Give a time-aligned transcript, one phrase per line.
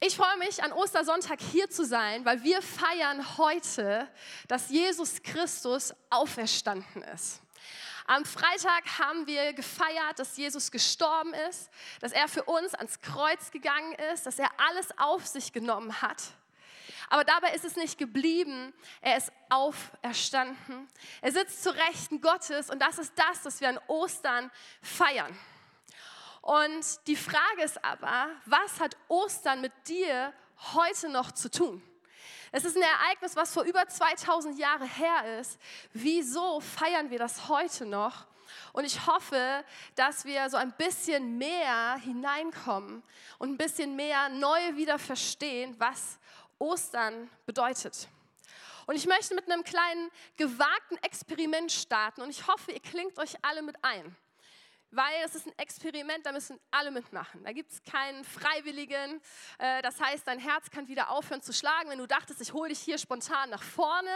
[0.00, 4.08] Ich freue mich, an Ostersonntag hier zu sein, weil wir feiern heute,
[4.46, 7.40] dass Jesus Christus auferstanden ist.
[8.06, 11.68] Am Freitag haben wir gefeiert, dass Jesus gestorben ist,
[12.00, 16.22] dass er für uns ans Kreuz gegangen ist, dass er alles auf sich genommen hat.
[17.10, 18.72] Aber dabei ist es nicht geblieben.
[19.00, 20.88] Er ist auferstanden.
[21.22, 25.36] Er sitzt zu Rechten Gottes und das ist das, was wir an Ostern feiern.
[26.48, 30.32] Und die Frage ist aber, was hat Ostern mit dir
[30.72, 31.82] heute noch zu tun?
[32.52, 35.60] Es ist ein Ereignis, was vor über 2000 Jahren her ist.
[35.92, 38.24] Wieso feiern wir das heute noch?
[38.72, 39.62] Und ich hoffe,
[39.94, 43.02] dass wir so ein bisschen mehr hineinkommen
[43.36, 46.18] und ein bisschen mehr neu wieder verstehen, was
[46.58, 48.08] Ostern bedeutet.
[48.86, 53.36] Und ich möchte mit einem kleinen gewagten Experiment starten und ich hoffe, ihr klingt euch
[53.44, 54.16] alle mit ein
[54.90, 57.44] weil es ist ein Experiment, da müssen alle mitmachen.
[57.44, 59.20] Da gibt es keinen Freiwilligen.
[59.58, 62.70] Äh, das heißt, dein Herz kann wieder aufhören zu schlagen, wenn du dachtest, ich hole
[62.70, 64.10] dich hier spontan nach vorne.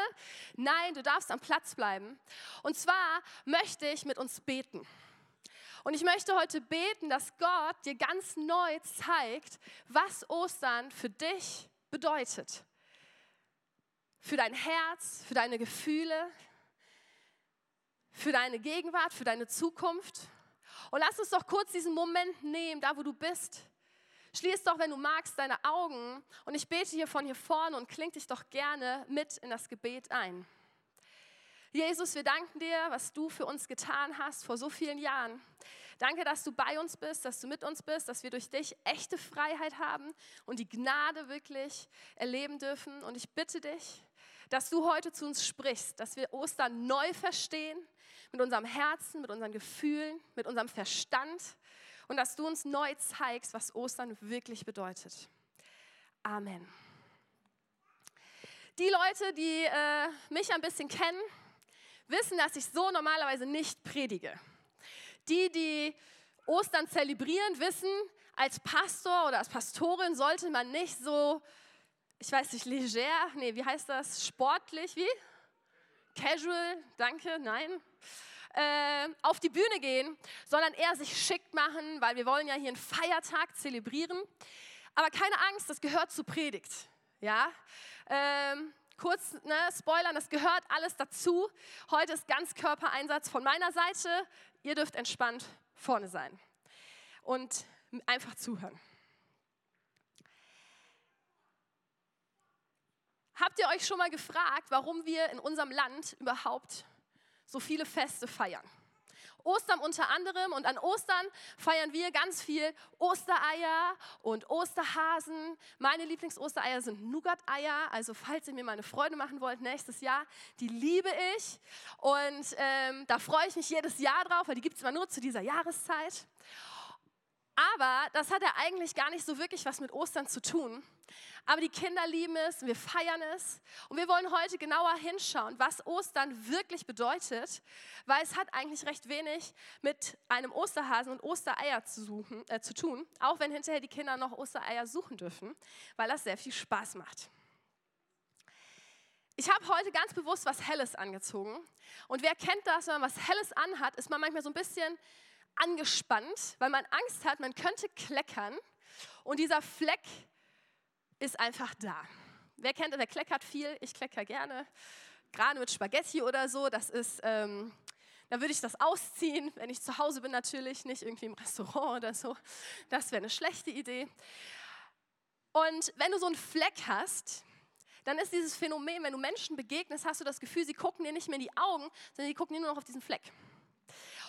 [0.57, 2.19] Nein, du darfst am Platz bleiben.
[2.63, 4.87] Und zwar möchte ich mit uns beten.
[5.85, 9.59] Und ich möchte heute beten, dass Gott dir ganz neu zeigt,
[9.89, 12.65] was Ostern für dich bedeutet.
[14.21, 16.31] Für dein Herz, für deine Gefühle,
[18.13, 20.29] für deine Gegenwart, für deine Zukunft.
[20.91, 23.63] Und lass uns doch kurz diesen Moment nehmen, da wo du bist.
[24.35, 27.87] Schließ doch, wenn du magst, deine Augen und ich bete hier von hier vorne und
[27.89, 30.47] kling dich doch gerne mit in das Gebet ein.
[31.73, 35.41] Jesus, wir danken dir, was du für uns getan hast vor so vielen Jahren.
[35.99, 38.77] Danke, dass du bei uns bist, dass du mit uns bist, dass wir durch dich
[38.85, 40.13] echte Freiheit haben
[40.47, 43.03] und die Gnade wirklich erleben dürfen.
[43.05, 44.03] Und ich bitte dich,
[44.51, 47.79] dass du heute zu uns sprichst, dass wir Ostern neu verstehen,
[48.33, 51.43] mit unserem Herzen, mit unseren Gefühlen, mit unserem Verstand
[52.09, 55.29] und dass du uns neu zeigst, was Ostern wirklich bedeutet.
[56.23, 56.67] Amen.
[58.79, 61.21] Die Leute, die äh, mich ein bisschen kennen,
[62.09, 64.33] wissen, dass ich so normalerweise nicht predige.
[65.29, 65.95] Die, die
[66.47, 67.91] Ostern zelebrieren, wissen,
[68.35, 71.43] als Pastor oder als Pastorin sollte man nicht so,
[72.19, 75.09] ich weiß nicht, leger, nee, wie heißt das, sportlich, wie?
[76.15, 77.81] Casual, danke, nein
[78.55, 82.69] äh, auf die Bühne gehen, sondern eher sich schick machen, weil wir wollen ja hier
[82.69, 84.21] einen Feiertag zelebrieren.
[84.95, 86.71] Aber keine Angst, das gehört zur Predigt.
[87.21, 87.51] Ja?
[88.09, 91.49] Ähm, kurz ne, spoilern, das gehört alles dazu.
[91.91, 94.27] Heute ist Ganzkörpereinsatz von meiner Seite.
[94.63, 95.45] Ihr dürft entspannt
[95.75, 96.39] vorne sein
[97.23, 97.65] und
[98.07, 98.79] einfach zuhören.
[103.45, 106.85] Habt ihr euch schon mal gefragt, warum wir in unserem Land überhaupt
[107.45, 108.63] so viele Feste feiern.
[109.43, 111.27] Ostern unter anderem und an Ostern
[111.57, 115.59] feiern wir ganz viel Ostereier und Osterhasen.
[115.81, 120.25] Meine Lieblingsostereier sind Nougat-Eier, also falls ihr mir mal eine Freude machen wollt nächstes Jahr,
[120.61, 121.59] die liebe ich
[121.99, 125.09] und ähm, da freue ich mich jedes Jahr drauf, weil die gibt es immer nur
[125.09, 126.29] zu dieser Jahreszeit.
[127.55, 130.83] Aber das hat ja eigentlich gar nicht so wirklich was mit Ostern zu tun.
[131.45, 133.61] Aber die Kinder lieben es, wir feiern es.
[133.89, 137.63] Und wir wollen heute genauer hinschauen, was Ostern wirklich bedeutet,
[138.07, 139.53] weil es hat eigentlich recht wenig
[139.83, 144.17] mit einem Osterhasen und Ostereier zu, suchen, äh, zu tun, auch wenn hinterher die Kinder
[144.17, 145.57] noch Ostereier suchen dürfen,
[145.97, 147.29] weil das sehr viel Spaß macht.
[149.35, 151.59] Ich habe heute ganz bewusst was Helles angezogen.
[152.07, 154.97] Und wer kennt das, wenn man was Helles anhat, ist man manchmal so ein bisschen
[155.57, 158.57] angespannt, weil man Angst hat, man könnte kleckern
[159.25, 160.03] und dieser Fleck
[161.19, 161.97] ist einfach da.
[162.57, 163.77] Wer kennt, wer kleckert viel?
[163.81, 164.67] Ich klecker gerne,
[165.33, 166.69] gerade mit Spaghetti oder so.
[166.69, 167.73] Das ist, ähm,
[168.29, 172.05] da würde ich das ausziehen, wenn ich zu Hause bin natürlich, nicht irgendwie im Restaurant
[172.05, 172.37] oder so.
[172.89, 174.09] Das wäre eine schlechte Idee.
[175.53, 177.45] Und wenn du so einen Fleck hast,
[178.05, 181.13] dann ist dieses Phänomen, wenn du Menschen begegnest, hast du das Gefühl, sie gucken dir
[181.13, 183.23] nicht mehr in die Augen, sondern sie gucken dir nur noch auf diesen Fleck.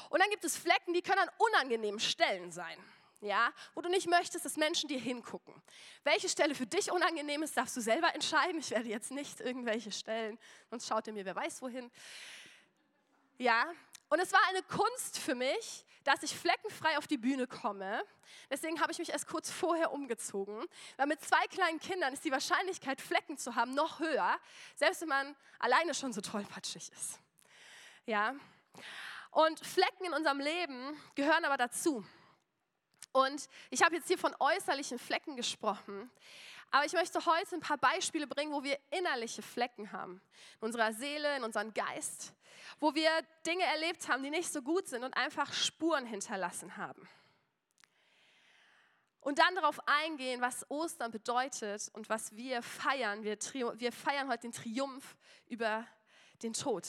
[0.09, 2.77] Und dann gibt es Flecken, die können an unangenehmen Stellen sein.
[3.21, 5.55] Ja, wo du nicht möchtest, dass Menschen dir hingucken.
[6.03, 8.59] Welche Stelle für dich unangenehm ist, darfst du selber entscheiden.
[8.59, 10.37] Ich werde jetzt nicht irgendwelche Stellen,
[10.69, 11.89] sonst schaut ihr mir wer weiß wohin.
[13.37, 13.71] Ja,
[14.09, 18.03] und es war eine Kunst für mich, dass ich fleckenfrei auf die Bühne komme.
[18.49, 20.63] Deswegen habe ich mich erst kurz vorher umgezogen.
[20.97, 24.37] Weil mit zwei kleinen Kindern ist die Wahrscheinlichkeit, Flecken zu haben, noch höher,
[24.75, 27.19] selbst wenn man alleine schon so tollpatschig ist.
[28.05, 28.35] Ja,
[29.33, 32.05] und Flecken in unserem Leben gehören aber dazu.
[33.11, 36.11] Und ich habe jetzt hier von äußerlichen Flecken gesprochen.
[36.71, 40.21] Aber ich möchte heute ein paar Beispiele bringen, wo wir innerliche Flecken haben.
[40.59, 42.33] In unserer Seele, in unserem Geist.
[42.79, 43.09] Wo wir
[43.45, 47.07] Dinge erlebt haben, die nicht so gut sind und einfach Spuren hinterlassen haben.
[49.21, 53.23] und dann darauf eingehen, was Ostern bedeutet und was wir feiern.
[53.23, 53.37] Wir,
[53.79, 55.15] wir feiern heute den Triumph
[55.47, 55.87] über
[56.41, 56.85] den Tod.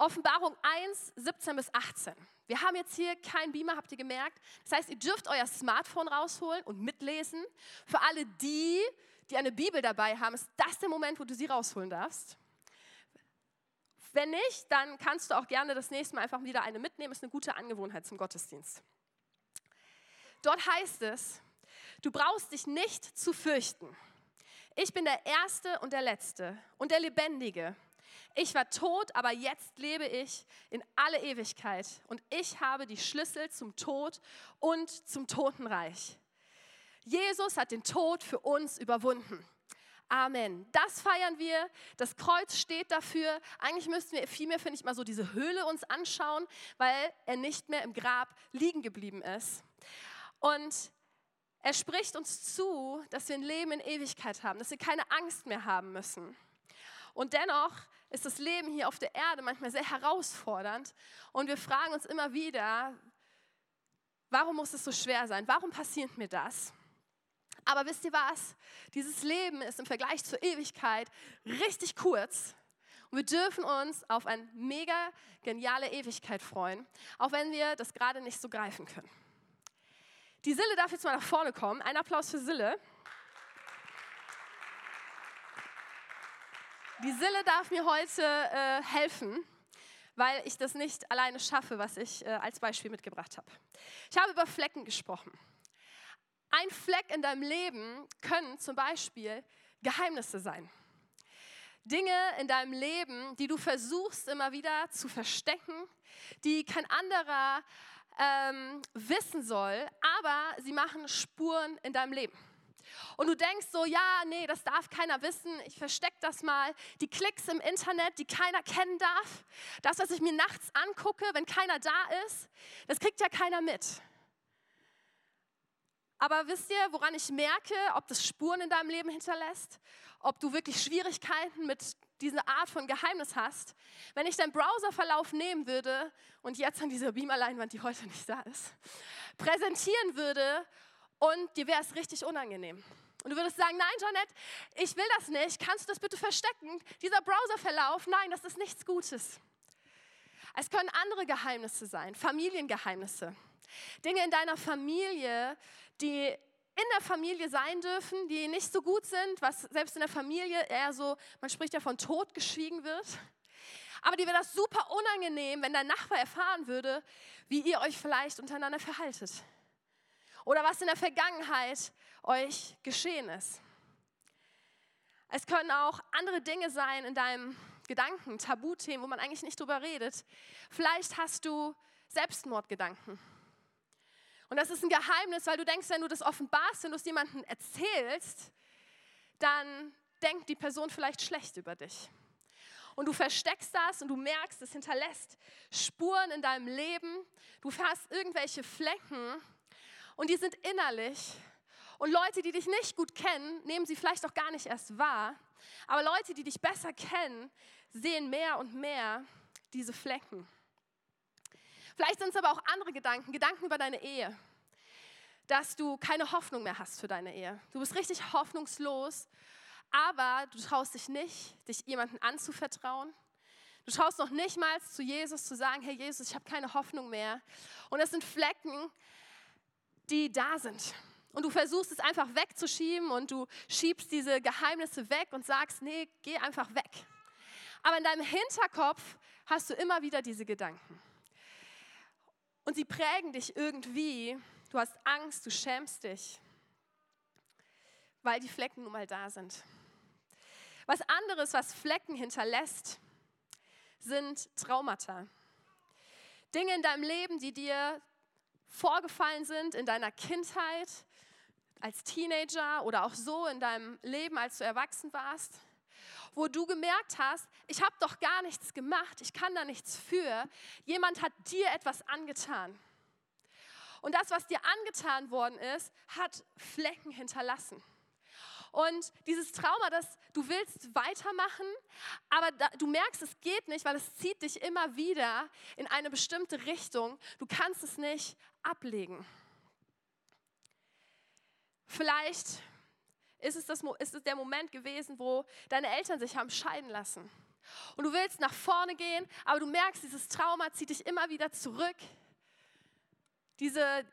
[0.00, 2.14] Offenbarung 1, 17 bis 18.
[2.46, 4.40] Wir haben jetzt hier keinen Beamer, habt ihr gemerkt?
[4.64, 7.44] Das heißt, ihr dürft euer Smartphone rausholen und mitlesen.
[7.84, 8.80] Für alle die,
[9.28, 12.38] die eine Bibel dabei haben, ist das der Moment, wo du sie rausholen darfst.
[14.12, 17.12] Wenn nicht, dann kannst du auch gerne das nächste Mal einfach wieder eine mitnehmen.
[17.12, 18.82] Ist eine gute Angewohnheit zum Gottesdienst.
[20.40, 21.42] Dort heißt es,
[22.00, 23.94] du brauchst dich nicht zu fürchten.
[24.76, 27.76] Ich bin der Erste und der Letzte und der Lebendige.
[28.34, 33.50] Ich war tot, aber jetzt lebe ich in alle Ewigkeit und ich habe die Schlüssel
[33.50, 34.20] zum Tod
[34.60, 36.16] und zum Totenreich.
[37.04, 39.44] Jesus hat den Tod für uns überwunden.
[40.08, 40.66] Amen.
[40.72, 41.70] Das feiern wir.
[41.96, 43.40] Das Kreuz steht dafür.
[43.58, 46.46] Eigentlich müssten wir vielmehr, finde ich, mal so diese Höhle uns anschauen,
[46.78, 49.62] weil er nicht mehr im Grab liegen geblieben ist.
[50.40, 50.74] Und
[51.60, 55.46] er spricht uns zu, dass wir ein Leben in Ewigkeit haben, dass wir keine Angst
[55.46, 56.36] mehr haben müssen.
[57.20, 57.72] Und dennoch
[58.08, 60.94] ist das Leben hier auf der Erde manchmal sehr herausfordernd
[61.32, 62.94] und wir fragen uns immer wieder,
[64.30, 65.46] warum muss es so schwer sein?
[65.46, 66.72] Warum passiert mir das?
[67.66, 68.56] Aber wisst ihr was?
[68.94, 71.10] Dieses Leben ist im Vergleich zur Ewigkeit
[71.44, 72.54] richtig kurz.
[73.10, 75.10] Und wir dürfen uns auf eine mega
[75.42, 76.86] geniale Ewigkeit freuen,
[77.18, 79.10] auch wenn wir das gerade nicht so greifen können.
[80.46, 81.82] Die Sille darf jetzt mal nach vorne kommen.
[81.82, 82.80] Ein Applaus für Sille.
[87.02, 89.42] Die Sille darf mir heute äh, helfen,
[90.16, 93.50] weil ich das nicht alleine schaffe, was ich äh, als Beispiel mitgebracht habe.
[94.10, 95.32] Ich habe über Flecken gesprochen.
[96.50, 99.42] Ein Fleck in deinem Leben können zum Beispiel
[99.82, 100.68] Geheimnisse sein.
[101.84, 105.88] Dinge in deinem Leben, die du versuchst immer wieder zu verstecken,
[106.44, 107.62] die kein anderer
[108.18, 109.88] ähm, wissen soll,
[110.18, 112.49] aber sie machen Spuren in deinem Leben.
[113.16, 116.74] Und du denkst so, ja, nee, das darf keiner wissen, ich verstecke das mal.
[117.00, 119.44] Die Klicks im Internet, die keiner kennen darf,
[119.82, 122.48] das, was ich mir nachts angucke, wenn keiner da ist,
[122.86, 124.00] das kriegt ja keiner mit.
[126.20, 129.80] Aber wisst ihr, woran ich merke, ob das Spuren in deinem Leben hinterlässt?
[130.20, 133.74] Ob du wirklich Schwierigkeiten mit dieser Art von Geheimnis hast?
[134.12, 136.12] Wenn ich deinen Browserverlauf nehmen würde
[136.42, 138.74] und jetzt an dieser Beamerleinwand, die heute nicht da ist,
[139.38, 140.66] präsentieren würde
[141.20, 142.82] und dir wäre es richtig unangenehm.
[143.22, 144.34] Und du würdest sagen, nein, Jeanette,
[144.76, 145.60] ich will das nicht.
[145.60, 146.82] Kannst du das bitte verstecken?
[147.02, 149.38] Dieser Browserverlauf, nein, das ist nichts Gutes.
[150.56, 153.36] Es können andere Geheimnisse sein, Familiengeheimnisse.
[154.04, 155.56] Dinge in deiner Familie,
[156.00, 160.08] die in der Familie sein dürfen, die nicht so gut sind, was selbst in der
[160.08, 163.06] Familie eher so, man spricht ja von Tod geschwiegen wird.
[164.02, 167.02] Aber dir wäre das super unangenehm, wenn dein Nachbar erfahren würde,
[167.48, 169.30] wie ihr euch vielleicht untereinander verhaltet.
[170.44, 171.92] Oder was in der Vergangenheit
[172.22, 173.60] euch geschehen ist.
[175.28, 177.56] Es können auch andere Dinge sein in deinem
[177.86, 180.24] Gedanken, Tabuthemen, wo man eigentlich nicht drüber redet.
[180.70, 181.74] Vielleicht hast du
[182.08, 183.18] Selbstmordgedanken.
[184.48, 187.04] Und das ist ein Geheimnis, weil du denkst, wenn du das offenbarst, wenn du es
[187.04, 188.50] jemandem erzählst,
[189.38, 192.10] dann denkt die Person vielleicht schlecht über dich.
[192.96, 195.38] Und du versteckst das und du merkst, es hinterlässt
[195.70, 197.24] Spuren in deinem Leben.
[197.60, 199.40] Du hast irgendwelche Flecken
[200.20, 201.32] und die sind innerlich.
[201.96, 205.34] Und Leute, die dich nicht gut kennen, nehmen sie vielleicht auch gar nicht erst wahr.
[205.86, 207.50] Aber Leute, die dich besser kennen,
[207.88, 209.24] sehen mehr und mehr
[209.72, 210.46] diese Flecken.
[211.96, 214.38] Vielleicht sind es aber auch andere Gedanken, Gedanken über deine Ehe.
[215.46, 217.58] Dass du keine Hoffnung mehr hast für deine Ehe.
[217.72, 219.26] Du bist richtig hoffnungslos,
[219.90, 223.10] aber du traust dich nicht, dich jemandem anzuvertrauen.
[223.86, 227.08] Du traust noch nicht mal zu Jesus zu sagen, Herr Jesus, ich habe keine Hoffnung
[227.08, 227.40] mehr.
[227.88, 228.90] Und das sind Flecken,
[230.10, 230.94] die da sind.
[231.32, 236.08] Und du versuchst es einfach wegzuschieben und du schiebst diese Geheimnisse weg und sagst, nee,
[236.22, 236.90] geh einfach weg.
[237.82, 239.00] Aber in deinem Hinterkopf
[239.46, 241.00] hast du immer wieder diese Gedanken.
[242.64, 244.38] Und sie prägen dich irgendwie.
[244.70, 246.38] Du hast Angst, du schämst dich,
[248.22, 249.64] weil die Flecken nun mal da sind.
[250.86, 253.00] Was anderes, was Flecken hinterlässt,
[254.00, 255.26] sind Traumata.
[256.54, 258.00] Dinge in deinem Leben, die dir
[258.70, 260.88] vorgefallen sind in deiner Kindheit,
[261.80, 265.60] als Teenager oder auch so in deinem Leben, als du erwachsen warst
[266.34, 270.48] wo du gemerkt hast, ich habe doch gar nichts gemacht, ich kann da nichts für.
[270.84, 272.78] Jemand hat dir etwas angetan.
[274.00, 277.82] Und das, was dir angetan worden ist, hat Flecken hinterlassen.
[278.72, 281.66] Und dieses Trauma, das du willst weitermachen,
[282.28, 286.10] aber da, du merkst, es geht nicht, weil es zieht dich immer wieder in eine
[286.10, 287.18] bestimmte Richtung.
[287.38, 289.26] Du kannst es nicht ablegen.
[291.86, 292.46] Vielleicht
[293.40, 297.28] ist es, das, ist es der Moment gewesen, wo deine Eltern sich haben scheiden lassen.
[297.96, 301.50] Und du willst nach vorne gehen, aber du merkst, dieses Trauma zieht dich immer wieder
[301.50, 301.96] zurück.
[303.58, 304.04] Diese,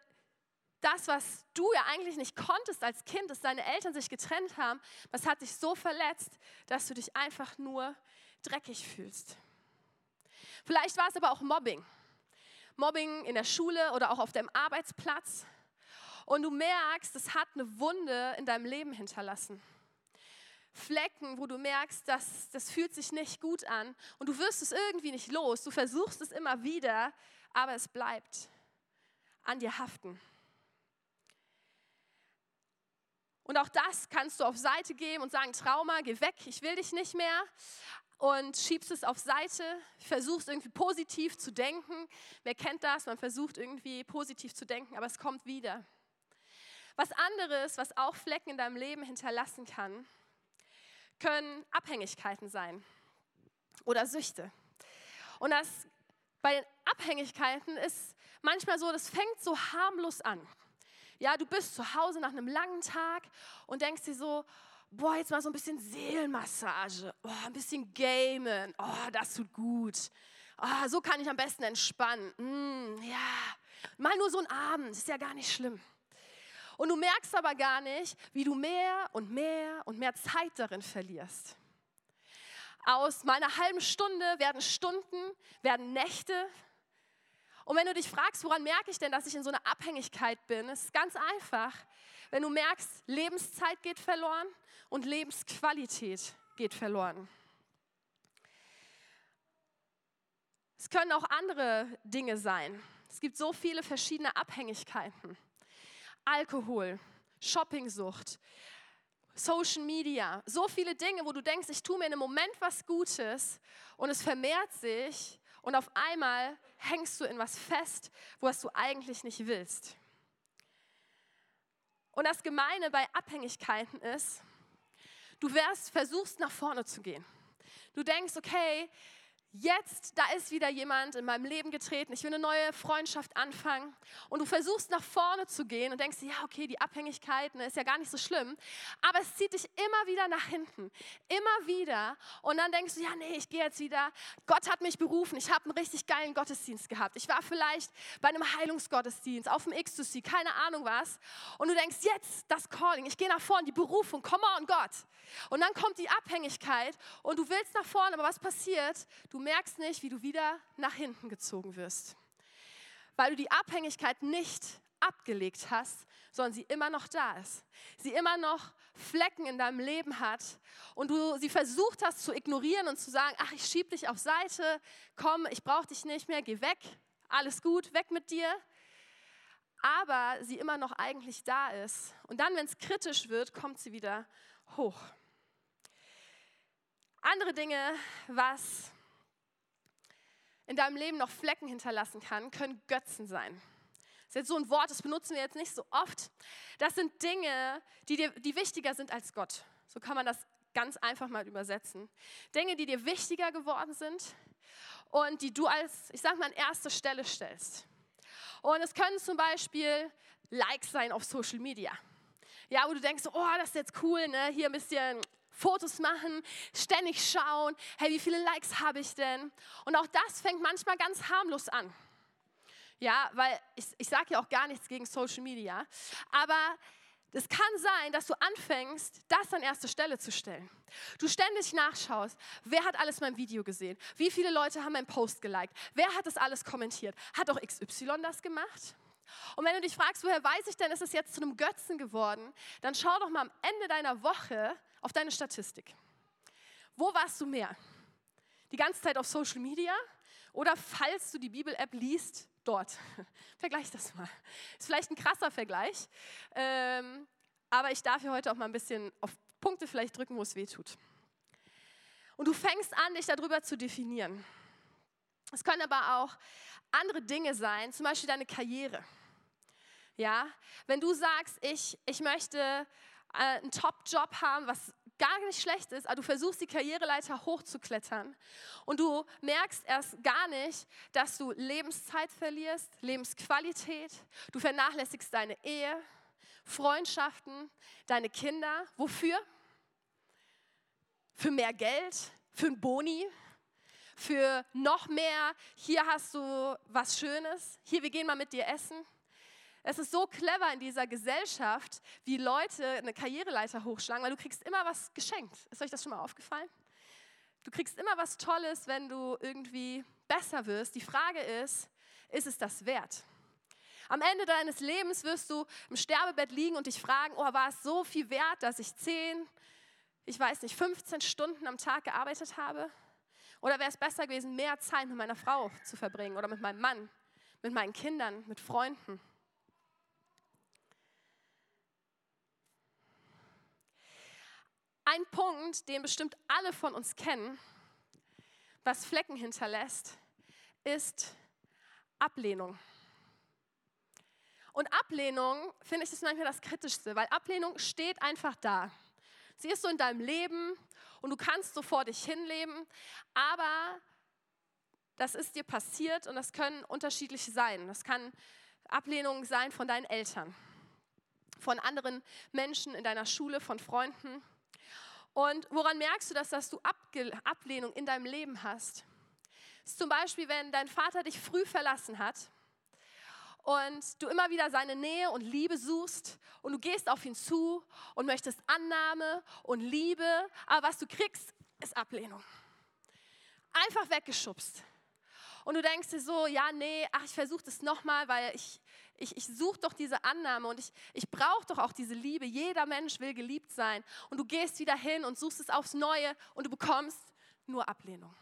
[0.81, 4.79] das, was du ja eigentlich nicht konntest als Kind, dass deine Eltern sich getrennt haben,
[5.11, 7.95] das hat dich so verletzt, dass du dich einfach nur
[8.43, 9.37] dreckig fühlst.
[10.65, 11.83] Vielleicht war es aber auch Mobbing.
[12.75, 15.45] Mobbing in der Schule oder auch auf deinem Arbeitsplatz.
[16.25, 19.61] Und du merkst, es hat eine Wunde in deinem Leben hinterlassen.
[20.73, 24.71] Flecken, wo du merkst, dass das fühlt sich nicht gut an und du wirst es
[24.71, 25.63] irgendwie nicht los.
[25.63, 27.11] Du versuchst es immer wieder,
[27.53, 28.49] aber es bleibt
[29.43, 30.19] an dir haften.
[33.47, 36.75] Und auch das kannst du auf Seite geben und sagen, Trauma, geh weg, ich will
[36.75, 37.43] dich nicht mehr.
[38.17, 39.63] Und schiebst es auf Seite,
[39.99, 42.09] versuchst irgendwie positiv zu denken.
[42.43, 43.05] Wer kennt das?
[43.05, 45.85] Man versucht irgendwie positiv zu denken, aber es kommt wieder.
[46.97, 50.05] Was anderes, was auch Flecken in deinem Leben hinterlassen kann,
[51.19, 52.83] können Abhängigkeiten sein
[53.85, 54.51] oder Süchte.
[55.39, 55.67] Und das
[56.41, 60.45] bei den Abhängigkeiten ist manchmal so, das fängt so harmlos an.
[61.19, 63.23] Ja, du bist zu Hause nach einem langen Tag
[63.65, 64.45] und denkst dir so,
[64.91, 70.11] boah, jetzt mal so ein bisschen Seelenmassage, oh, ein bisschen Gamen, oh, das tut gut.
[70.59, 72.33] Oh, so kann ich am besten entspannen.
[72.37, 73.17] Mm, ja,
[73.97, 75.79] mal nur so ein Abend, ist ja gar nicht schlimm.
[76.77, 80.83] Und du merkst aber gar nicht, wie du mehr und mehr und mehr Zeit darin
[80.83, 81.55] verlierst.
[82.85, 86.47] Aus meiner halben Stunde werden Stunden, werden Nächte.
[87.67, 90.39] Und wenn du dich fragst, woran merke ich denn, dass ich in so einer Abhängigkeit
[90.47, 91.73] bin, ist ganz einfach.
[92.31, 94.47] Wenn du merkst, Lebenszeit geht verloren
[94.87, 97.27] und Lebensqualität geht verloren.
[100.77, 102.81] Es können auch andere Dinge sein.
[103.09, 105.37] Es gibt so viele verschiedene Abhängigkeiten.
[106.23, 106.97] Alkohol,
[107.41, 108.39] Shoppingsucht,
[109.35, 112.85] Social Media, so viele Dinge, wo du denkst, ich tue mir in einem Moment was
[112.85, 113.59] Gutes
[113.97, 119.23] und es vermehrt sich und auf einmal hängst du in was fest, was du eigentlich
[119.23, 119.95] nicht willst.
[122.11, 124.41] Und das Gemeine bei Abhängigkeiten ist,
[125.39, 127.25] du wärst, versuchst nach vorne zu gehen.
[127.93, 128.89] Du denkst, okay,
[129.53, 133.95] jetzt, da ist wieder jemand in meinem Leben getreten, ich will eine neue Freundschaft anfangen.
[134.29, 137.75] Und du versuchst nach vorne zu gehen und denkst, ja, okay, die Abhängigkeit ne, ist
[137.75, 138.57] ja gar nicht so schlimm,
[139.01, 140.91] aber es zieht dich immer wieder nach hinten,
[141.27, 142.17] immer wieder.
[142.41, 144.11] Und dann denkst du, ja, nee, ich gehe jetzt wieder,
[144.45, 148.29] Gott hat mich berufen, ich habe einen richtig geilen Gottesdienst gehabt, ich war vielleicht bei
[148.29, 151.19] einem Heilungsgottesdienst, auf dem Ecstasy, keine Ahnung was.
[151.57, 154.91] Und du denkst, jetzt das Calling, ich gehe nach vorne, die Berufung, come on Gott.
[155.49, 159.07] Und dann kommt die Abhängigkeit und du willst nach vorne, aber was passiert?
[159.37, 162.17] Du merkst nicht, wie du wieder nach hinten gezogen wirst.
[163.15, 164.63] Weil du die Abhängigkeit nicht
[164.99, 167.63] abgelegt hast, sondern sie immer noch da ist.
[167.99, 170.43] Sie immer noch Flecken in deinem Leben hat
[170.95, 174.17] und du sie versucht hast zu ignorieren und zu sagen, ach, ich schieb dich auf
[174.17, 174.81] Seite,
[175.15, 176.79] komm, ich brauche dich nicht mehr, geh weg,
[177.29, 178.49] alles gut, weg mit dir.
[179.83, 182.15] Aber sie immer noch eigentlich da ist.
[182.23, 184.27] Und dann, wenn es kritisch wird, kommt sie wieder
[184.77, 184.99] hoch.
[187.21, 187.93] Andere Dinge,
[188.29, 188.91] was
[190.67, 193.59] in deinem Leben noch Flecken hinterlassen kann, können Götzen sein.
[194.25, 196.29] Das ist jetzt so ein Wort, das benutzen wir jetzt nicht so oft.
[196.77, 199.63] Das sind Dinge, die, dir, die wichtiger sind als Gott.
[199.87, 200.37] So kann man das
[200.73, 202.09] ganz einfach mal übersetzen.
[202.53, 204.21] Dinge, die dir wichtiger geworden sind
[205.09, 207.87] und die du als, ich sag mal, an erste Stelle stellst.
[208.61, 210.11] Und es können zum Beispiel
[210.49, 211.97] Likes sein auf Social Media.
[212.69, 214.47] Ja, wo du denkst, oh, das ist jetzt cool, ne?
[214.47, 215.21] hier ein bisschen
[215.57, 219.51] Fotos machen, ständig schauen, hey, wie viele Likes habe ich denn?
[219.85, 221.91] Und auch das fängt manchmal ganz harmlos an.
[222.99, 225.85] Ja, weil ich, ich sage ja auch gar nichts gegen Social Media,
[226.31, 226.77] aber
[227.33, 230.69] es kann sein, dass du anfängst, das an erste Stelle zu stellen.
[231.19, 233.97] Du ständig nachschaust, wer hat alles mein Video gesehen?
[234.15, 235.75] Wie viele Leute haben meinen Post geliked?
[235.93, 237.15] Wer hat das alles kommentiert?
[237.33, 238.95] Hat auch XY das gemacht?
[239.55, 241.97] Und wenn du dich fragst, woher weiß ich denn, ist es jetzt zu einem Götzen
[241.97, 245.93] geworden, dann schau doch mal am Ende deiner Woche auf deine Statistik.
[246.95, 247.75] Wo warst du mehr?
[248.71, 249.93] Die ganze Zeit auf Social Media
[250.53, 252.97] oder falls du die Bibel-App liest, dort?
[253.59, 254.29] Vergleich das mal.
[254.77, 256.07] Ist vielleicht ein krasser Vergleich,
[256.55, 257.27] ähm,
[257.69, 259.31] aber ich darf hier heute auch mal ein bisschen auf
[259.61, 260.97] Punkte vielleicht drücken, wo es weh tut.
[262.37, 264.43] Und du fängst an, dich darüber zu definieren.
[265.51, 266.37] Es können aber auch
[266.91, 269.03] andere Dinge sein, zum Beispiel deine Karriere.
[270.17, 270.47] Ja,
[270.87, 276.07] wenn du sagst, ich, ich möchte äh, einen Top-Job haben, was gar nicht schlecht ist,
[276.07, 278.35] aber du versuchst die Karriereleiter hochzuklettern
[278.85, 284.11] und du merkst erst gar nicht, dass du Lebenszeit verlierst, Lebensqualität,
[284.51, 286.01] du vernachlässigst deine Ehe,
[286.67, 287.71] Freundschaften,
[288.07, 288.85] deine Kinder.
[288.97, 289.39] Wofür?
[291.35, 292.15] Für mehr Geld,
[292.53, 293.27] für ein Boni,
[294.15, 295.55] für noch mehr.
[295.75, 297.79] Hier hast du was Schönes.
[297.83, 299.05] Hier, wir gehen mal mit dir essen.
[299.89, 304.61] Es ist so clever in dieser Gesellschaft, wie Leute eine Karriereleiter hochschlagen, weil du kriegst
[304.63, 305.65] immer was geschenkt.
[305.71, 306.69] Ist euch das schon mal aufgefallen?
[307.63, 310.93] Du kriegst immer was Tolles, wenn du irgendwie besser wirst.
[310.95, 311.87] Die Frage ist,
[312.33, 313.23] ist es das wert?
[314.09, 317.81] Am Ende deines Lebens wirst du im Sterbebett liegen und dich fragen, oh, war es
[317.81, 319.47] so viel wert, dass ich 10,
[320.25, 322.91] ich weiß nicht, 15 Stunden am Tag gearbeitet habe?
[323.61, 326.81] Oder wäre es besser gewesen, mehr Zeit mit meiner Frau zu verbringen oder mit meinem
[326.81, 327.09] Mann,
[327.61, 329.21] mit meinen Kindern, mit Freunden?
[335.09, 337.57] Ein Punkt, den bestimmt alle von uns kennen,
[338.83, 340.17] was Flecken hinterlässt,
[340.83, 341.33] ist
[342.19, 342.77] Ablehnung.
[344.73, 348.91] Und Ablehnung, finde ich, ist manchmal das Kritischste, weil Ablehnung steht einfach da.
[349.55, 350.77] Sie ist so in deinem Leben
[351.21, 352.85] und du kannst so vor dich hinleben,
[353.33, 354.01] aber
[355.15, 357.87] das ist dir passiert und das können unterschiedliche sein.
[357.87, 358.33] Das kann
[358.89, 360.53] Ablehnung sein von deinen Eltern,
[361.61, 362.21] von anderen
[362.51, 364.43] Menschen in deiner Schule, von Freunden.
[365.33, 366.79] Und woran merkst du das, dass du
[367.43, 369.03] Ablehnung in deinem Leben hast?
[369.83, 372.35] Das ist zum Beispiel, wenn dein Vater dich früh verlassen hat
[373.63, 377.83] und du immer wieder seine Nähe und Liebe suchst und du gehst auf ihn zu
[378.15, 382.43] und möchtest Annahme und Liebe, aber was du kriegst, ist Ablehnung.
[383.73, 384.83] Einfach weggeschubst.
[385.65, 388.79] Und du denkst dir so, ja, nee, ach, ich versuche das nochmal, weil ich,
[389.17, 392.45] ich, ich suche doch diese Annahme und ich, ich brauche doch auch diese Liebe.
[392.45, 394.03] Jeder Mensch will geliebt sein.
[394.29, 397.19] Und du gehst wieder hin und suchst es aufs Neue und du bekommst
[397.65, 398.33] nur Ablehnung.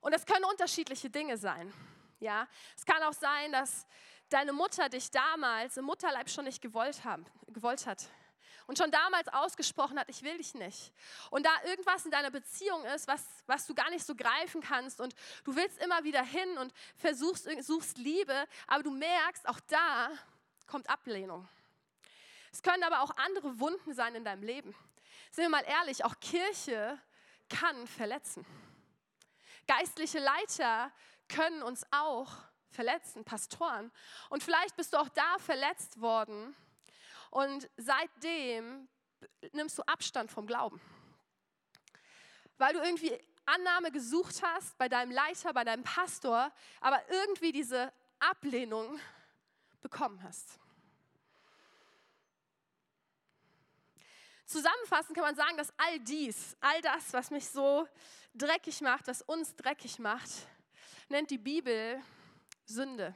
[0.00, 1.72] Und es können unterschiedliche Dinge sein.
[2.20, 2.46] Ja,
[2.76, 3.86] es kann auch sein, dass
[4.28, 8.08] deine Mutter dich damals im Mutterleib schon nicht gewollt, haben, gewollt hat
[8.70, 10.92] und schon damals ausgesprochen hat, ich will dich nicht.
[11.30, 15.00] Und da irgendwas in deiner Beziehung ist, was, was du gar nicht so greifen kannst
[15.00, 20.10] und du willst immer wieder hin und versuchst, suchst Liebe, aber du merkst, auch da
[20.68, 21.48] kommt Ablehnung.
[22.52, 24.72] Es können aber auch andere Wunden sein in deinem Leben.
[25.32, 26.96] Sind wir mal ehrlich, auch Kirche
[27.48, 28.46] kann verletzen.
[29.66, 30.92] Geistliche Leiter
[31.26, 32.30] können uns auch
[32.68, 33.90] verletzen, Pastoren.
[34.28, 36.54] Und vielleicht bist du auch da verletzt worden
[37.30, 38.88] und seitdem
[39.52, 40.80] nimmst du Abstand vom Glauben.
[42.58, 47.92] Weil du irgendwie Annahme gesucht hast bei deinem Leiter, bei deinem Pastor, aber irgendwie diese
[48.18, 49.00] Ablehnung
[49.80, 50.58] bekommen hast.
[54.44, 57.86] Zusammenfassend kann man sagen, dass all dies, all das, was mich so
[58.34, 60.28] dreckig macht, was uns dreckig macht,
[61.08, 62.02] nennt die Bibel
[62.64, 63.14] Sünde.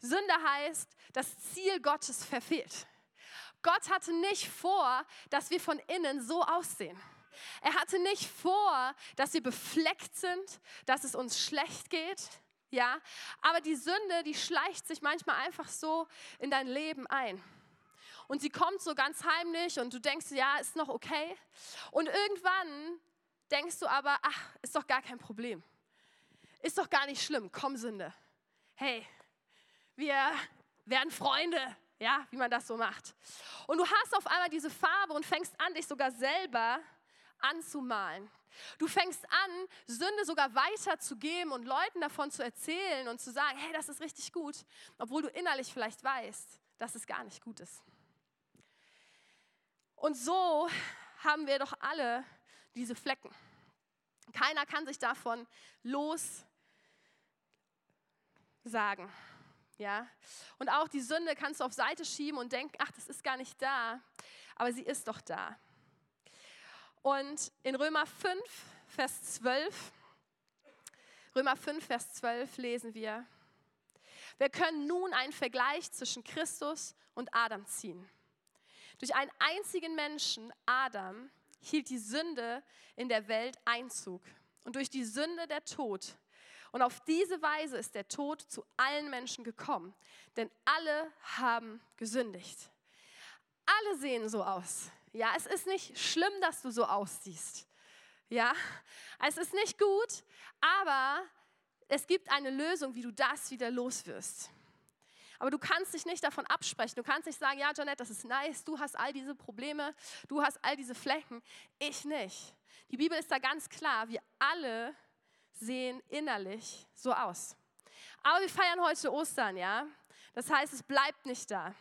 [0.00, 2.86] Sünde heißt, das Ziel Gottes verfehlt.
[3.62, 6.98] Gott hatte nicht vor, dass wir von innen so aussehen.
[7.62, 12.30] Er hatte nicht vor, dass wir befleckt sind, dass es uns schlecht geht.
[12.70, 12.98] Ja,
[13.40, 16.06] aber die Sünde, die schleicht sich manchmal einfach so
[16.38, 17.42] in dein Leben ein.
[18.26, 21.36] Und sie kommt so ganz heimlich und du denkst, ja, ist noch okay.
[21.90, 23.00] Und irgendwann
[23.50, 25.62] denkst du aber, ach, ist doch gar kein Problem.
[26.60, 27.50] Ist doch gar nicht schlimm.
[27.50, 28.12] Komm, Sünde.
[28.74, 29.06] Hey,
[29.96, 30.30] wir
[30.84, 33.14] werden Freunde ja, wie man das so macht.
[33.66, 36.80] Und du hast auf einmal diese Farbe und fängst an, dich sogar selber
[37.38, 38.30] anzumalen.
[38.78, 39.50] Du fängst an,
[39.86, 44.32] Sünde sogar weiterzugeben und Leuten davon zu erzählen und zu sagen, hey, das ist richtig
[44.32, 44.56] gut,
[44.96, 47.82] obwohl du innerlich vielleicht weißt, dass es gar nicht gut ist.
[49.96, 50.68] Und so
[51.24, 52.24] haben wir doch alle
[52.74, 53.30] diese Flecken.
[54.32, 55.46] Keiner kann sich davon
[55.82, 56.44] los
[58.64, 59.10] sagen.
[59.78, 60.06] Ja?
[60.58, 63.36] Und auch die Sünde kannst du auf Seite schieben und denken, ach, das ist gar
[63.36, 64.00] nicht da,
[64.56, 65.58] aber sie ist doch da.
[67.02, 68.42] Und in Römer 5,
[68.88, 69.92] Vers 12,
[71.34, 73.24] Römer 5, Vers 12 lesen wir,
[74.38, 78.08] wir können nun einen Vergleich zwischen Christus und Adam ziehen.
[78.98, 82.62] Durch einen einzigen Menschen, Adam, hielt die Sünde
[82.96, 84.22] in der Welt Einzug
[84.64, 86.16] und durch die Sünde der Tod.
[86.72, 89.94] Und auf diese Weise ist der Tod zu allen Menschen gekommen,
[90.36, 92.70] denn alle haben gesündigt.
[93.66, 94.90] Alle sehen so aus.
[95.12, 97.66] Ja, es ist nicht schlimm, dass du so aussiehst.
[98.28, 98.52] Ja,
[99.26, 100.24] es ist nicht gut,
[100.60, 101.22] aber
[101.88, 104.50] es gibt eine Lösung, wie du das wieder los wirst.
[105.38, 106.96] Aber du kannst dich nicht davon absprechen.
[106.96, 109.94] Du kannst nicht sagen, ja, Janette, das ist nice, du hast all diese Probleme,
[110.26, 111.42] du hast all diese Flecken,
[111.78, 112.54] ich nicht.
[112.90, 114.94] Die Bibel ist da ganz klar, wir alle
[115.58, 117.56] sehen innerlich so aus.
[118.22, 119.86] Aber wir feiern heute Ostern, ja?
[120.34, 121.74] Das heißt, es bleibt nicht da.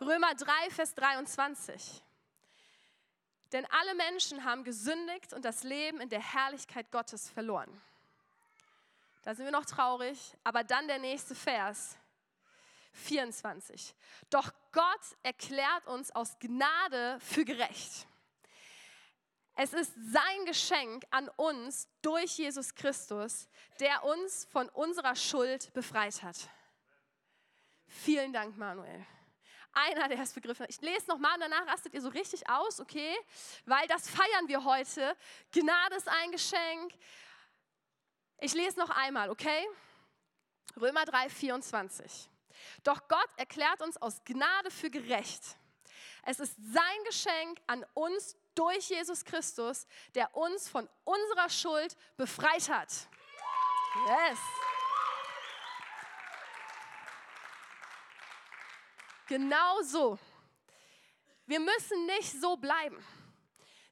[0.00, 2.02] Römer 3, Vers 23.
[3.52, 7.80] Denn alle Menschen haben gesündigt und das Leben in der Herrlichkeit Gottes verloren.
[9.22, 11.96] Da sind wir noch traurig, aber dann der nächste Vers.
[12.92, 13.94] 24.
[14.30, 18.06] Doch Gott erklärt uns aus Gnade für gerecht.
[19.62, 23.46] Es ist sein Geschenk an uns durch Jesus Christus,
[23.78, 26.48] der uns von unserer Schuld befreit hat.
[27.86, 29.04] Vielen Dank, Manuel.
[29.74, 30.70] Einer, der es begriffen hat.
[30.70, 33.14] Ich lese nochmal und danach rastet ihr so richtig aus, okay?
[33.66, 35.14] Weil das feiern wir heute.
[35.52, 36.94] Gnade ist ein Geschenk.
[38.38, 39.68] Ich lese noch einmal, okay?
[40.80, 42.30] Römer 3, 24.
[42.82, 45.58] Doch Gott erklärt uns aus Gnade für gerecht.
[46.24, 52.68] Es ist sein Geschenk an uns durch Jesus Christus, der uns von unserer Schuld befreit
[52.68, 53.08] hat.
[54.06, 54.38] Yes.
[59.28, 60.18] Genau so.
[61.46, 63.02] Wir müssen nicht so bleiben.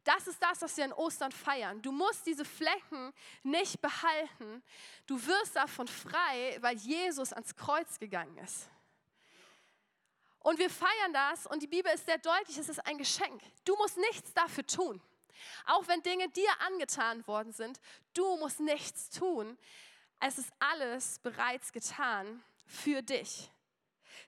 [0.04, 1.80] Das ist das, was wir in Ostern feiern.
[1.80, 4.62] Du musst diese Flecken nicht behalten.
[5.06, 8.68] Du wirst davon frei, weil Jesus ans Kreuz gegangen ist.
[10.40, 13.42] Und wir feiern das und die Bibel ist sehr deutlich, es ist ein Geschenk.
[13.64, 15.02] Du musst nichts dafür tun.
[15.66, 17.80] Auch wenn Dinge dir angetan worden sind,
[18.14, 19.58] du musst nichts tun.
[20.20, 23.50] Es ist alles bereits getan für dich.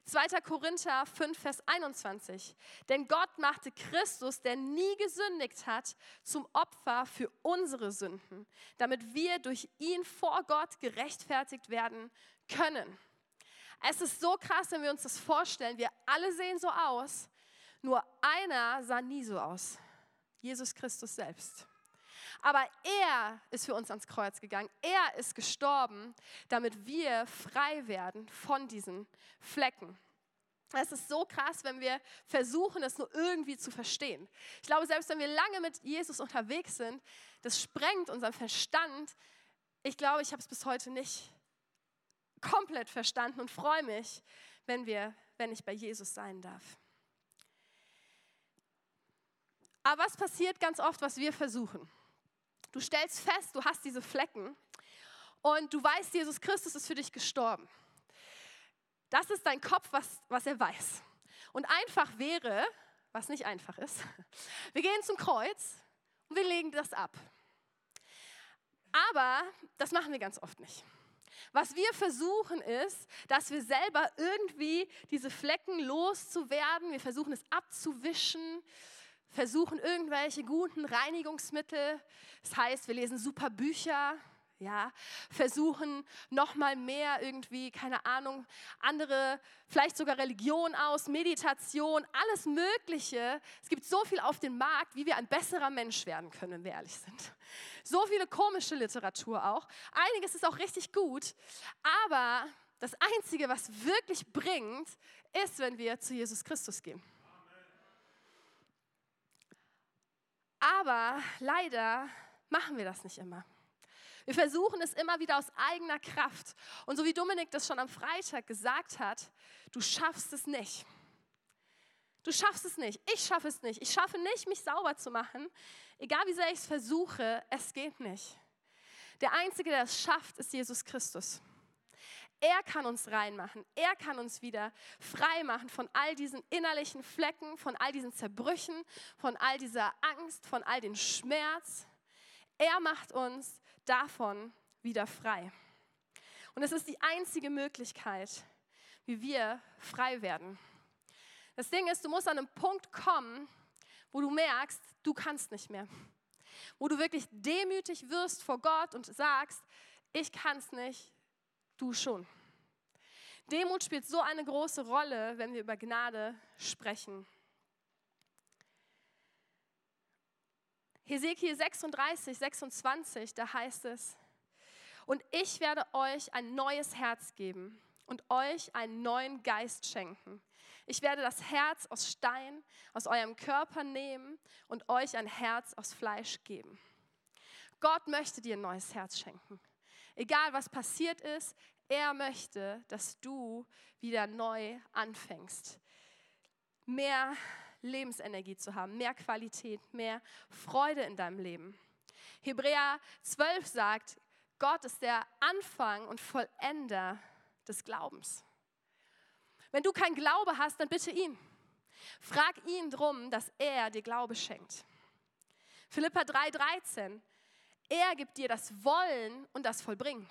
[0.05, 0.40] 2.
[0.40, 2.57] Korinther 5, Vers 21.
[2.88, 8.46] Denn Gott machte Christus, der nie gesündigt hat, zum Opfer für unsere Sünden,
[8.79, 12.11] damit wir durch ihn vor Gott gerechtfertigt werden
[12.49, 12.99] können.
[13.83, 15.79] Es ist so krass, wenn wir uns das vorstellen.
[15.79, 17.29] Wir alle sehen so aus,
[17.83, 19.79] nur einer sah nie so aus.
[20.40, 21.66] Jesus Christus selbst.
[22.43, 22.66] Aber
[23.05, 24.71] er ist für uns ans Kreuz gegangen.
[24.81, 26.14] Er ist gestorben,
[26.49, 29.07] damit wir frei werden von diesen
[29.40, 29.99] Flecken.
[30.73, 34.29] Es ist so krass, wenn wir versuchen, es nur irgendwie zu verstehen.
[34.62, 37.03] Ich glaube, selbst wenn wir lange mit Jesus unterwegs sind,
[37.43, 39.16] das sprengt unseren Verstand.
[39.83, 41.33] Ich glaube, ich habe es bis heute nicht
[42.40, 44.22] komplett verstanden und freue mich,
[44.66, 46.79] wenn, wir, wenn ich bei Jesus sein darf.
[49.83, 51.90] Aber was passiert ganz oft, was wir versuchen?
[52.72, 54.57] Du stellst fest, du hast diese Flecken
[55.42, 57.68] und du weißt, Jesus Christus ist für dich gestorben.
[59.09, 61.03] Das ist dein Kopf, was, was er weiß.
[61.53, 62.64] Und einfach wäre,
[63.12, 63.96] was nicht einfach ist,
[64.72, 65.76] wir gehen zum Kreuz
[66.29, 67.16] und wir legen das ab.
[69.12, 69.42] Aber
[69.79, 70.85] das machen wir ganz oft nicht.
[71.53, 76.92] Was wir versuchen ist, dass wir selber irgendwie diese Flecken loszuwerden.
[76.92, 78.62] Wir versuchen es abzuwischen,
[79.31, 82.00] versuchen irgendwelche guten Reinigungsmittel.
[82.42, 84.16] Das heißt, wir lesen super Bücher,
[84.61, 84.92] ja,
[85.31, 88.46] versuchen noch mal mehr irgendwie, keine Ahnung,
[88.79, 93.40] andere, vielleicht sogar Religion aus, Meditation, alles Mögliche.
[93.62, 96.64] Es gibt so viel auf dem Markt, wie wir ein besserer Mensch werden können, wenn
[96.64, 97.33] wir ehrlich sind.
[97.83, 99.66] So viele komische Literatur auch.
[99.92, 101.35] Einiges ist auch richtig gut,
[102.07, 102.46] aber
[102.79, 104.88] das Einzige, was wirklich bringt,
[105.44, 107.03] ist, wenn wir zu Jesus Christus gehen.
[110.59, 112.09] Aber leider
[112.51, 113.44] machen wir das nicht immer.
[114.25, 116.55] Wir versuchen es immer wieder aus eigener Kraft.
[116.87, 119.31] Und so wie Dominik das schon am Freitag gesagt hat,
[119.73, 120.85] du schaffst es nicht.
[122.23, 123.01] Du schaffst es nicht.
[123.13, 123.81] Ich schaffe es nicht.
[123.81, 125.49] Ich schaffe nicht, mich sauber zu machen.
[125.99, 128.39] Egal wie sehr ich es versuche, es geht nicht.
[129.21, 131.41] Der Einzige, der es schafft, ist Jesus Christus.
[132.41, 133.67] Er kann uns reinmachen.
[133.75, 138.83] Er kann uns wieder frei machen von all diesen innerlichen Flecken, von all diesen Zerbrüchen,
[139.19, 141.87] von all dieser Angst, von all dem Schmerz.
[142.57, 145.51] Er macht uns davon wieder frei.
[146.55, 148.45] Und es ist die einzige Möglichkeit,
[149.07, 150.59] wie wir frei werden.
[151.57, 153.49] Das Ding ist, du musst an einen Punkt kommen,
[154.12, 155.87] wo du merkst, du kannst nicht mehr.
[156.79, 159.62] Wo du wirklich demütig wirst vor Gott und sagst,
[160.12, 161.12] ich kann es nicht,
[161.77, 162.27] du schon.
[163.51, 167.27] Demut spielt so eine große Rolle, wenn wir über Gnade sprechen.
[171.11, 174.16] Hesekiel 36, 26, da heißt es,
[175.07, 180.40] und ich werde euch ein neues Herz geben und euch einen neuen Geist schenken.
[180.87, 185.92] Ich werde das Herz aus Stein aus eurem Körper nehmen und euch ein Herz aus
[185.92, 186.79] Fleisch geben.
[187.81, 189.59] Gott möchte dir ein neues Herz schenken.
[190.14, 191.57] Egal was passiert ist,
[191.88, 193.66] er möchte, dass du
[193.99, 195.81] wieder neu anfängst.
[196.87, 197.37] Mehr
[197.83, 201.79] Lebensenergie zu haben, mehr Qualität, mehr Freude in deinem Leben.
[202.43, 204.16] Hebräer 12 sagt,
[204.59, 207.19] Gott ist der Anfang und Vollender
[207.66, 208.45] des Glaubens.
[209.71, 211.38] Wenn du keinen Glaube hast, dann bitte ihn.
[212.21, 214.85] Frag ihn drum, dass er dir Glaube schenkt.
[215.88, 217.21] Philippa 3,13.
[217.88, 220.29] Er gibt dir das Wollen und das Vollbringen.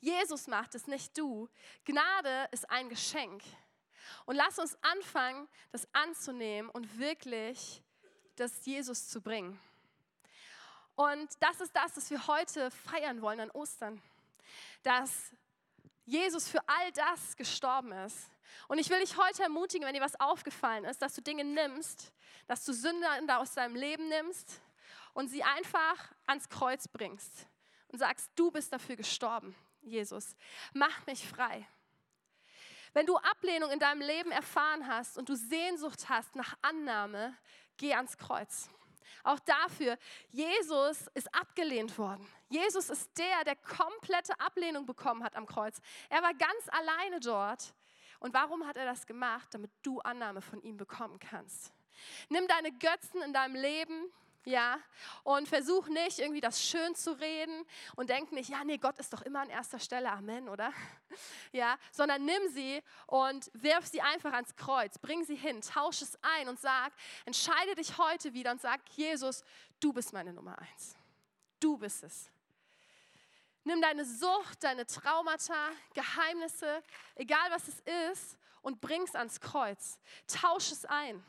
[0.00, 1.48] Jesus macht es, nicht du.
[1.84, 3.42] Gnade ist ein Geschenk.
[4.26, 7.82] Und lass uns anfangen, das anzunehmen und wirklich
[8.36, 9.60] das Jesus zu bringen.
[10.94, 14.02] Und das ist das, was wir heute feiern wollen an Ostern.
[14.82, 15.32] Dass
[16.04, 18.30] Jesus für all das gestorben ist.
[18.68, 22.12] Und ich will dich heute ermutigen, wenn dir was aufgefallen ist, dass du Dinge nimmst,
[22.46, 24.60] dass du Sünder aus deinem Leben nimmst
[25.14, 27.46] und sie einfach ans Kreuz bringst
[27.88, 30.34] und sagst, du bist dafür gestorben, Jesus.
[30.72, 31.66] Mach mich frei.
[32.92, 37.36] Wenn du Ablehnung in deinem Leben erfahren hast und du Sehnsucht hast nach Annahme,
[37.76, 38.68] geh ans Kreuz.
[39.22, 39.98] Auch dafür,
[40.30, 42.26] Jesus ist abgelehnt worden.
[42.48, 45.80] Jesus ist der, der komplette Ablehnung bekommen hat am Kreuz.
[46.08, 47.74] Er war ganz alleine dort.
[48.18, 49.48] Und warum hat er das gemacht?
[49.52, 51.72] Damit du Annahme von ihm bekommen kannst.
[52.28, 54.10] Nimm deine Götzen in deinem Leben,
[54.44, 54.78] ja,
[55.22, 57.64] und versuch nicht irgendwie das schön zu reden
[57.96, 60.72] und denk nicht, ja, nee, Gott ist doch immer an erster Stelle, Amen, oder?
[61.52, 66.16] Ja, sondern nimm sie und wirf sie einfach ans Kreuz, bring sie hin, tausch es
[66.22, 66.92] ein und sag,
[67.24, 69.42] entscheide dich heute wieder und sag, Jesus,
[69.80, 70.94] du bist meine Nummer eins.
[71.58, 72.30] Du bist es.
[73.64, 76.82] Nimm deine Sucht, deine Traumata, Geheimnisse,
[77.16, 77.80] egal was es
[78.12, 79.98] ist, und bring es ans Kreuz.
[80.26, 81.22] Tausch es ein.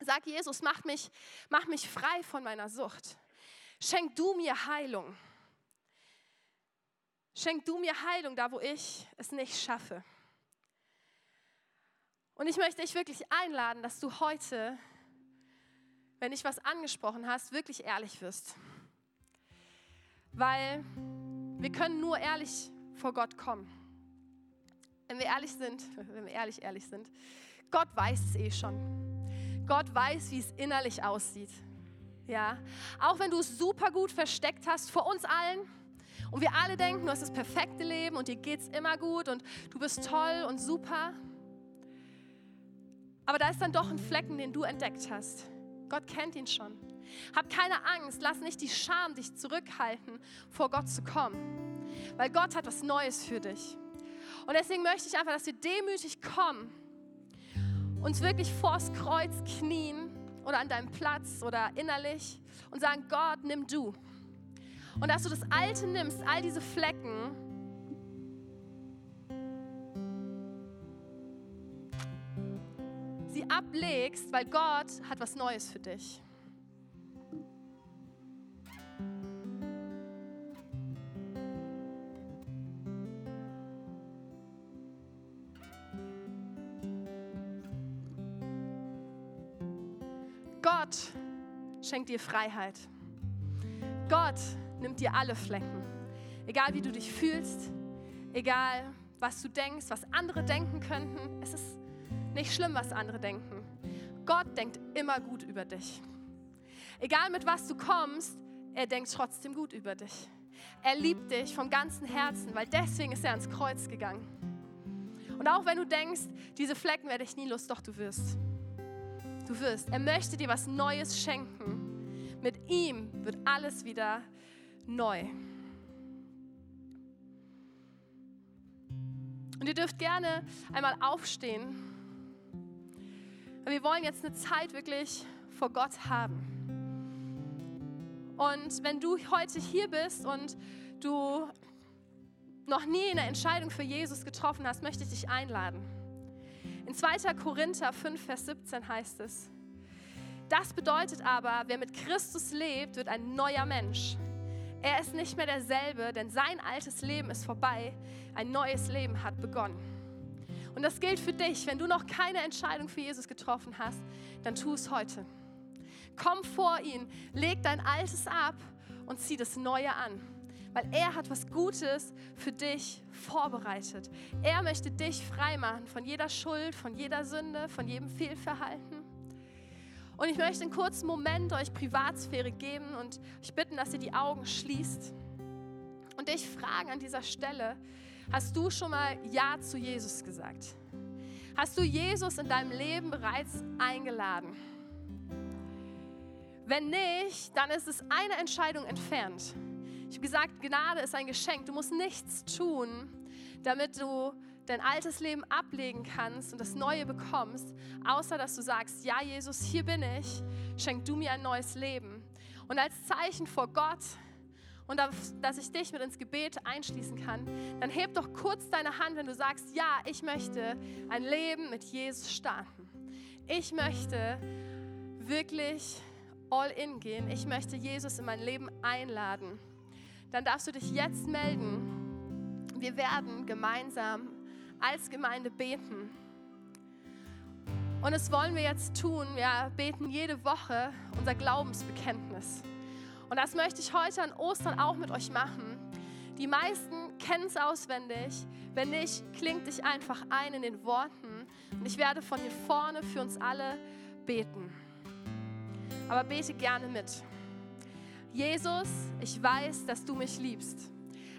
[0.00, 1.10] Sag Jesus, mach mich,
[1.48, 3.16] mach mich frei von meiner Sucht.
[3.80, 5.16] Schenk du mir Heilung.
[7.34, 10.04] Schenk du mir Heilung da, wo ich es nicht schaffe.
[12.36, 14.76] Und ich möchte dich wirklich einladen, dass du heute,
[16.18, 18.54] wenn ich was angesprochen hast, wirklich ehrlich wirst.
[20.32, 20.84] Weil
[21.58, 23.68] wir können nur ehrlich vor Gott kommen.
[25.06, 27.08] Wenn wir ehrlich sind, wenn wir ehrlich ehrlich sind,
[27.70, 29.13] Gott weiß es eh schon.
[29.66, 31.50] Gott weiß, wie es innerlich aussieht.
[32.26, 32.58] Ja,
[33.00, 35.60] auch wenn du es super gut versteckt hast vor uns allen
[36.30, 39.28] und wir alle denken, du hast das perfekte Leben und dir geht es immer gut
[39.28, 41.12] und du bist toll und super.
[43.26, 45.44] Aber da ist dann doch ein Flecken, den du entdeckt hast.
[45.88, 46.78] Gott kennt ihn schon.
[47.34, 50.18] Hab keine Angst, lass nicht die Scham dich zurückhalten,
[50.50, 51.86] vor Gott zu kommen.
[52.16, 53.76] Weil Gott hat was Neues für dich.
[54.46, 56.72] Und deswegen möchte ich einfach, dass wir demütig kommen
[58.04, 60.10] uns wirklich vors Kreuz knien
[60.44, 62.38] oder an deinem Platz oder innerlich
[62.70, 63.94] und sagen, Gott, nimm du.
[65.00, 67.34] Und dass du das Alte nimmst, all diese Flecken,
[73.28, 76.23] sie ablegst, weil Gott hat was Neues für dich.
[91.94, 92.74] Schenkt dir Freiheit.
[94.08, 94.40] Gott
[94.80, 95.80] nimmt dir alle Flecken.
[96.44, 97.70] Egal wie du dich fühlst,
[98.32, 101.40] egal was du denkst, was andere denken könnten.
[101.40, 101.78] Es ist
[102.34, 103.62] nicht schlimm, was andere denken.
[104.26, 106.02] Gott denkt immer gut über dich.
[106.98, 108.36] Egal mit was du kommst,
[108.74, 110.28] er denkt trotzdem gut über dich.
[110.82, 114.26] Er liebt dich vom ganzen Herzen, weil deswegen ist er ans Kreuz gegangen.
[115.38, 116.22] Und auch wenn du denkst,
[116.58, 118.36] diese Flecken werde ich nie los, doch du wirst.
[119.46, 119.90] Du wirst.
[119.90, 121.83] Er möchte dir was Neues schenken.
[122.44, 124.20] Mit ihm wird alles wieder
[124.86, 125.22] neu.
[129.58, 131.74] Und ihr dürft gerne einmal aufstehen.
[133.64, 135.24] Wir wollen jetzt eine Zeit wirklich
[135.58, 136.36] vor Gott haben.
[138.36, 140.58] Und wenn du heute hier bist und
[141.00, 141.48] du
[142.66, 145.80] noch nie eine Entscheidung für Jesus getroffen hast, möchte ich dich einladen.
[146.86, 147.32] In 2.
[147.42, 149.48] Korinther 5, Vers 17 heißt es,
[150.54, 154.16] das bedeutet aber, wer mit Christus lebt, wird ein neuer Mensch.
[154.82, 157.92] Er ist nicht mehr derselbe, denn sein altes Leben ist vorbei.
[158.36, 159.76] Ein neues Leben hat begonnen.
[160.76, 161.66] Und das gilt für dich.
[161.66, 164.00] Wenn du noch keine Entscheidung für Jesus getroffen hast,
[164.44, 165.26] dann tu es heute.
[166.14, 168.54] Komm vor ihn, leg dein Altes ab
[169.06, 170.20] und zieh das Neue an
[170.74, 174.10] weil er hat was Gutes für dich vorbereitet.
[174.42, 179.03] Er möchte dich freimachen von jeder Schuld, von jeder Sünde, von jedem Fehlverhalten.
[180.24, 184.14] Und ich möchte einen kurzen Moment euch Privatsphäre geben und euch bitten, dass ihr die
[184.14, 185.12] Augen schließt.
[186.16, 187.76] Und dich fragen an dieser Stelle,
[188.32, 190.76] hast du schon mal Ja zu Jesus gesagt?
[191.54, 194.56] Hast du Jesus in deinem Leben bereits eingeladen?
[196.64, 199.54] Wenn nicht, dann ist es eine Entscheidung entfernt.
[200.08, 201.66] Ich habe gesagt, Gnade ist ein Geschenk.
[201.66, 203.12] Du musst nichts tun,
[203.62, 204.32] damit du
[204.66, 207.74] dein altes Leben ablegen kannst und das Neue bekommst,
[208.06, 210.42] außer dass du sagst, ja Jesus, hier bin ich,
[210.76, 212.22] schenk du mir ein neues Leben.
[212.68, 214.00] Und als Zeichen vor Gott
[214.86, 215.00] und
[215.40, 217.46] dass ich dich mit ins Gebet einschließen kann,
[217.80, 220.76] dann heb doch kurz deine Hand, wenn du sagst, ja, ich möchte
[221.08, 222.88] ein Leben mit Jesus starten.
[223.46, 224.38] Ich möchte
[225.18, 226.00] wirklich
[226.50, 227.30] all in gehen.
[227.30, 229.58] Ich möchte Jesus in mein Leben einladen.
[230.32, 232.70] Dann darfst du dich jetzt melden.
[232.78, 234.28] Wir werden gemeinsam
[234.80, 236.10] als Gemeinde beten.
[238.02, 239.26] Und das wollen wir jetzt tun.
[239.34, 242.62] Wir beten jede Woche unser Glaubensbekenntnis.
[243.30, 245.78] Und das möchte ich heute an Ostern auch mit euch machen.
[246.36, 248.46] Die meisten kennen es auswendig.
[248.74, 251.46] Wenn nicht, klingt dich einfach ein in den Worten.
[251.70, 253.78] Und ich werde von hier vorne für uns alle
[254.26, 254.70] beten.
[256.08, 257.22] Aber bete gerne mit.
[258.32, 258.88] Jesus,
[259.20, 260.90] ich weiß, dass du mich liebst.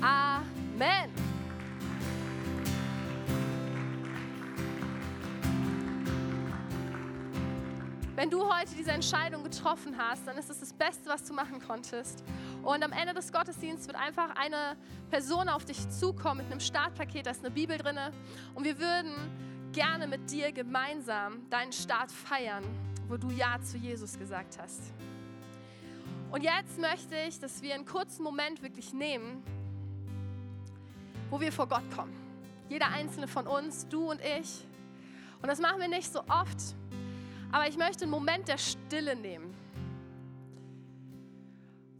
[0.00, 1.10] Amen.
[8.16, 11.60] Wenn du heute diese Entscheidung getroffen hast, dann ist es das Beste, was du machen
[11.60, 12.24] konntest.
[12.62, 14.76] Und am Ende des Gottesdienstes wird einfach eine
[15.10, 17.98] Person auf dich zukommen mit einem Startpaket, da ist eine Bibel drin.
[18.54, 19.12] Und wir würden
[19.72, 22.64] gerne mit dir gemeinsam deinen Start feiern,
[23.06, 24.94] wo du Ja zu Jesus gesagt hast.
[26.30, 29.42] Und jetzt möchte ich, dass wir einen kurzen Moment wirklich nehmen,
[31.30, 32.14] wo wir vor Gott kommen.
[32.68, 34.66] Jeder einzelne von uns, du und ich.
[35.42, 36.74] Und das machen wir nicht so oft,
[37.52, 39.54] aber ich möchte einen Moment der Stille nehmen,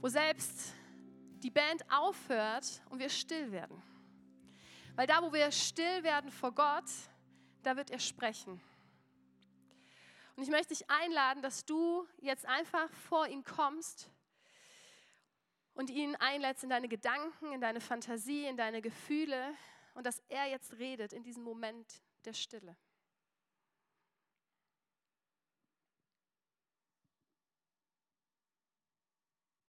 [0.01, 0.75] wo selbst
[1.43, 3.83] die Band aufhört und wir still werden.
[4.97, 6.85] Weil da, wo wir still werden vor Gott,
[7.63, 8.61] da wird er sprechen.
[10.35, 14.11] Und ich möchte dich einladen, dass du jetzt einfach vor ihn kommst
[15.77, 19.55] und ihn einlädst in deine Gedanken, in deine Fantasie, in deine Gefühle
[19.95, 22.77] und dass er jetzt redet in diesem Moment der Stille.